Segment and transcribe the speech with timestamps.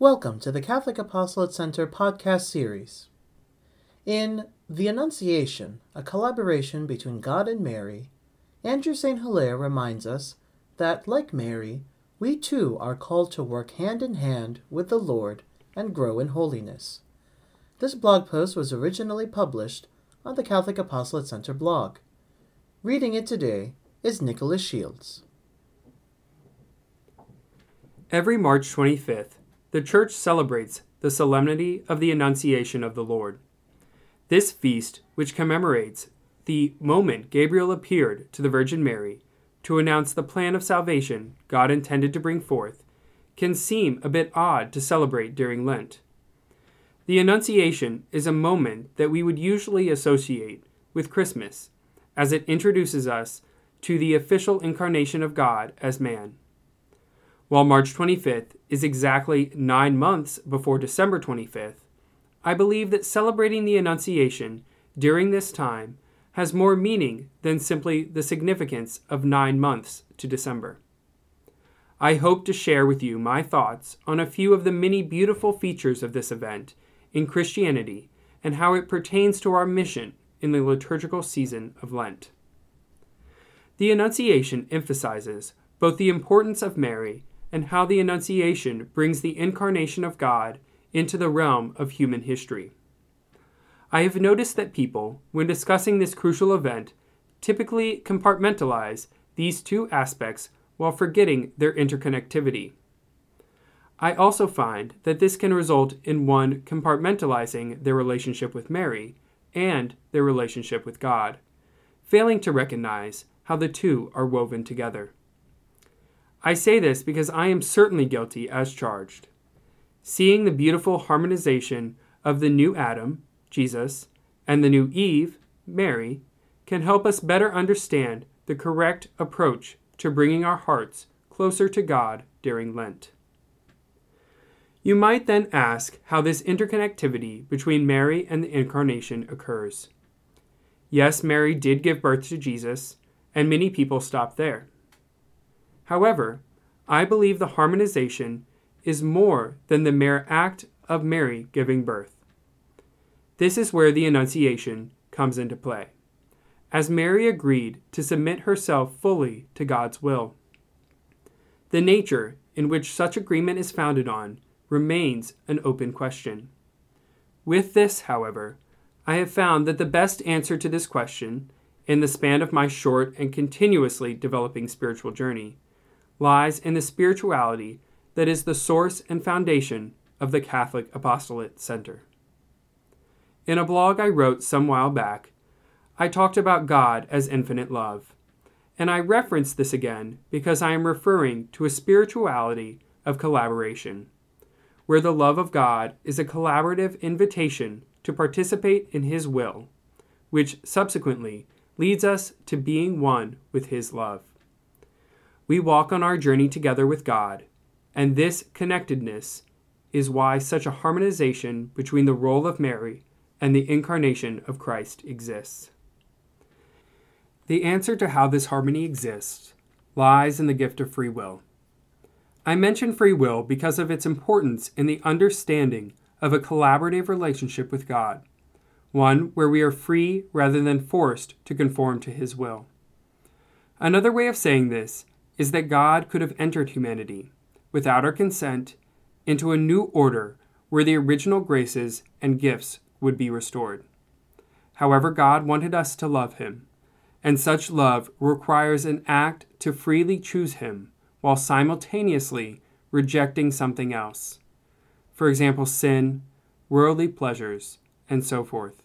[0.00, 3.08] Welcome to the Catholic Apostolate Center podcast series.
[4.06, 8.08] In The Annunciation, a collaboration between God and Mary,
[8.64, 9.18] Andrew St.
[9.18, 10.36] Hilaire reminds us
[10.78, 11.82] that, like Mary,
[12.18, 15.42] we too are called to work hand in hand with the Lord
[15.76, 17.00] and grow in holiness.
[17.78, 19.86] This blog post was originally published
[20.24, 21.98] on the Catholic Apostolate Center blog.
[22.82, 25.24] Reading it today is Nicholas Shields.
[28.10, 29.32] Every March 25th,
[29.70, 33.38] the Church celebrates the solemnity of the Annunciation of the Lord.
[34.28, 36.08] This feast, which commemorates
[36.44, 39.22] the moment Gabriel appeared to the Virgin Mary
[39.62, 42.82] to announce the plan of salvation God intended to bring forth,
[43.36, 46.00] can seem a bit odd to celebrate during Lent.
[47.06, 51.70] The Annunciation is a moment that we would usually associate with Christmas,
[52.16, 53.42] as it introduces us
[53.82, 56.34] to the official incarnation of God as man.
[57.50, 61.82] While March 25th is exactly nine months before December 25th,
[62.44, 64.64] I believe that celebrating the Annunciation
[64.96, 65.98] during this time
[66.34, 70.78] has more meaning than simply the significance of nine months to December.
[72.00, 75.52] I hope to share with you my thoughts on a few of the many beautiful
[75.52, 76.76] features of this event
[77.12, 78.10] in Christianity
[78.44, 82.30] and how it pertains to our mission in the liturgical season of Lent.
[83.78, 90.04] The Annunciation emphasizes both the importance of Mary and how the Annunciation brings the incarnation
[90.04, 90.58] of God
[90.92, 92.72] into the realm of human history.
[93.92, 96.92] I have noticed that people, when discussing this crucial event,
[97.40, 102.72] typically compartmentalize these two aspects while forgetting their interconnectivity.
[103.98, 109.16] I also find that this can result in one compartmentalizing their relationship with Mary
[109.54, 111.38] and their relationship with God,
[112.04, 115.12] failing to recognize how the two are woven together.
[116.42, 119.28] I say this because I am certainly guilty as charged.
[120.02, 124.08] Seeing the beautiful harmonization of the new Adam, Jesus,
[124.46, 126.22] and the new Eve, Mary,
[126.66, 132.22] can help us better understand the correct approach to bringing our hearts closer to God
[132.42, 133.12] during Lent.
[134.82, 139.88] You might then ask how this interconnectivity between Mary and the Incarnation occurs.
[140.88, 142.96] Yes, Mary did give birth to Jesus,
[143.34, 144.68] and many people stop there.
[145.90, 146.40] However,
[146.86, 148.46] I believe the harmonization
[148.84, 152.14] is more than the mere act of Mary giving birth.
[153.38, 155.88] This is where the Annunciation comes into play,
[156.70, 160.36] as Mary agreed to submit herself fully to God's will.
[161.70, 166.50] The nature in which such agreement is founded on remains an open question.
[167.44, 168.58] With this, however,
[169.08, 171.50] I have found that the best answer to this question,
[171.88, 175.58] in the span of my short and continuously developing spiritual journey,
[176.20, 177.80] lies in the spirituality
[178.14, 182.02] that is the source and foundation of the Catholic Apostolate Center.
[183.46, 185.32] In a blog I wrote some while back,
[185.98, 188.14] I talked about God as infinite love,
[188.78, 194.06] and I reference this again because I am referring to a spirituality of collaboration,
[194.86, 199.68] where the love of God is a collaborative invitation to participate in His will,
[200.30, 201.46] which subsequently
[201.78, 204.29] leads us to being one with His love.
[205.50, 207.42] We walk on our journey together with God,
[207.92, 209.42] and this connectedness
[209.92, 213.02] is why such a harmonization between the role of Mary
[213.40, 215.72] and the incarnation of Christ exists.
[217.48, 219.54] The answer to how this harmony exists
[219.96, 221.42] lies in the gift of free will.
[222.46, 227.72] I mention free will because of its importance in the understanding of a collaborative relationship
[227.72, 228.22] with God,
[228.92, 232.66] one where we are free rather than forced to conform to His will.
[233.80, 235.06] Another way of saying this
[235.40, 237.32] is that God could have entered humanity,
[237.72, 238.76] without our consent,
[239.24, 240.36] into a new order
[240.68, 243.82] where the original graces and gifts would be restored.
[244.74, 246.66] However, God wanted us to love Him,
[247.24, 250.92] and such love requires an act to freely choose Him
[251.22, 252.60] while simultaneously
[252.90, 254.40] rejecting something else.
[255.14, 256.20] For example, sin,
[256.68, 257.78] worldly pleasures,
[258.10, 258.82] and so forth.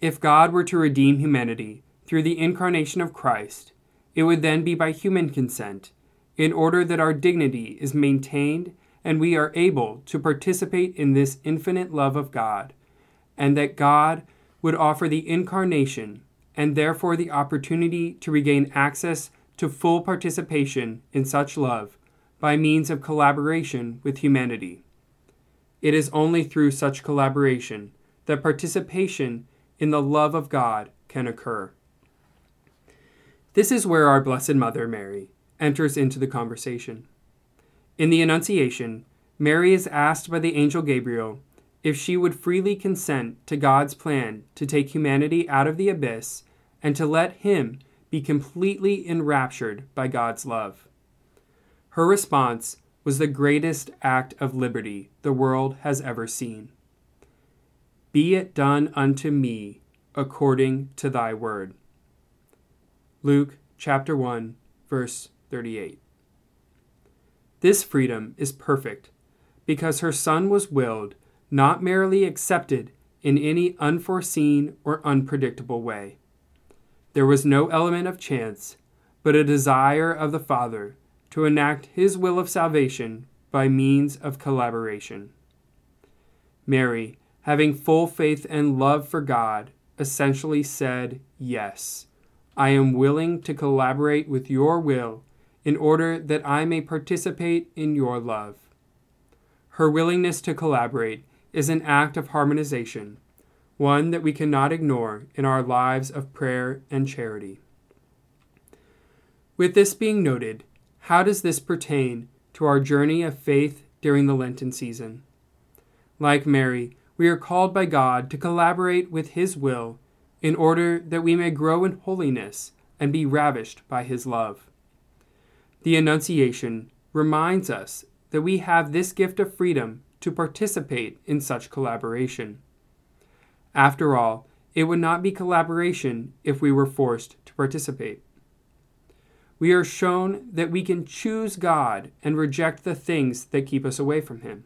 [0.00, 3.72] If God were to redeem humanity through the incarnation of Christ,
[4.16, 5.92] it would then be by human consent,
[6.36, 8.74] in order that our dignity is maintained
[9.04, 12.72] and we are able to participate in this infinite love of God,
[13.36, 14.22] and that God
[14.62, 16.22] would offer the incarnation
[16.56, 21.96] and therefore the opportunity to regain access to full participation in such love
[22.40, 24.82] by means of collaboration with humanity.
[25.82, 27.92] It is only through such collaboration
[28.24, 29.46] that participation
[29.78, 31.70] in the love of God can occur.
[33.56, 37.08] This is where our Blessed Mother, Mary, enters into the conversation.
[37.96, 39.06] In the Annunciation,
[39.38, 41.40] Mary is asked by the angel Gabriel
[41.82, 46.42] if she would freely consent to God's plan to take humanity out of the abyss
[46.82, 47.78] and to let him
[48.10, 50.86] be completely enraptured by God's love.
[51.92, 56.72] Her response was the greatest act of liberty the world has ever seen.
[58.12, 59.80] Be it done unto me
[60.14, 61.72] according to thy word.
[63.26, 64.54] Luke chapter 1
[64.88, 65.98] verse 38.
[67.58, 69.10] This freedom is perfect
[69.64, 71.16] because her son was willed
[71.50, 72.92] not merely accepted
[73.22, 76.18] in any unforeseen or unpredictable way.
[77.14, 78.76] There was no element of chance,
[79.24, 80.96] but a desire of the Father
[81.30, 85.32] to enact his will of salvation by means of collaboration.
[86.64, 92.06] Mary, having full faith and love for God, essentially said, Yes,
[92.56, 95.22] I am willing to collaborate with your will
[95.64, 98.56] in order that I may participate in your love.
[99.70, 103.18] Her willingness to collaborate is an act of harmonization,
[103.76, 107.60] one that we cannot ignore in our lives of prayer and charity.
[109.56, 110.64] With this being noted,
[111.00, 115.22] how does this pertain to our journey of faith during the Lenten season?
[116.18, 119.98] Like Mary, we are called by God to collaborate with His will
[120.42, 124.66] in order that we may grow in holiness and be ravished by His love.
[125.82, 131.70] The Annunciation reminds us that we have this gift of freedom to participate in such
[131.70, 132.60] collaboration.
[133.74, 138.22] After all, it would not be collaboration if we were forced to participate.
[139.58, 143.98] We are shown that we can choose God and reject the things that keep us
[143.98, 144.64] away from Him.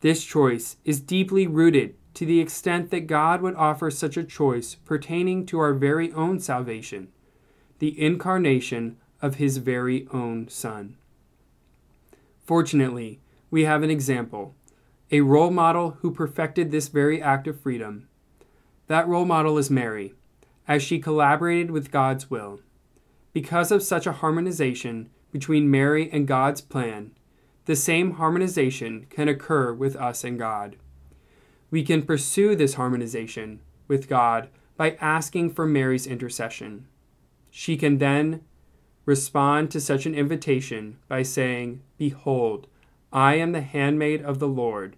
[0.00, 4.74] This choice is deeply rooted to the extent that God would offer such a choice
[4.74, 7.12] pertaining to our very own salvation,
[7.78, 10.96] the incarnation of His very own Son.
[12.44, 13.20] Fortunately,
[13.52, 14.56] we have an example,
[15.12, 18.08] a role model who perfected this very act of freedom.
[18.88, 20.14] That role model is Mary,
[20.66, 22.58] as she collaborated with God's will.
[23.32, 27.12] Because of such a harmonization between Mary and God's plan,
[27.66, 30.74] the same harmonization can occur with us and God.
[31.70, 36.86] We can pursue this harmonization with God by asking for Mary's intercession.
[37.50, 38.42] She can then
[39.04, 42.66] respond to such an invitation by saying, Behold,
[43.12, 44.96] I am the handmaid of the Lord.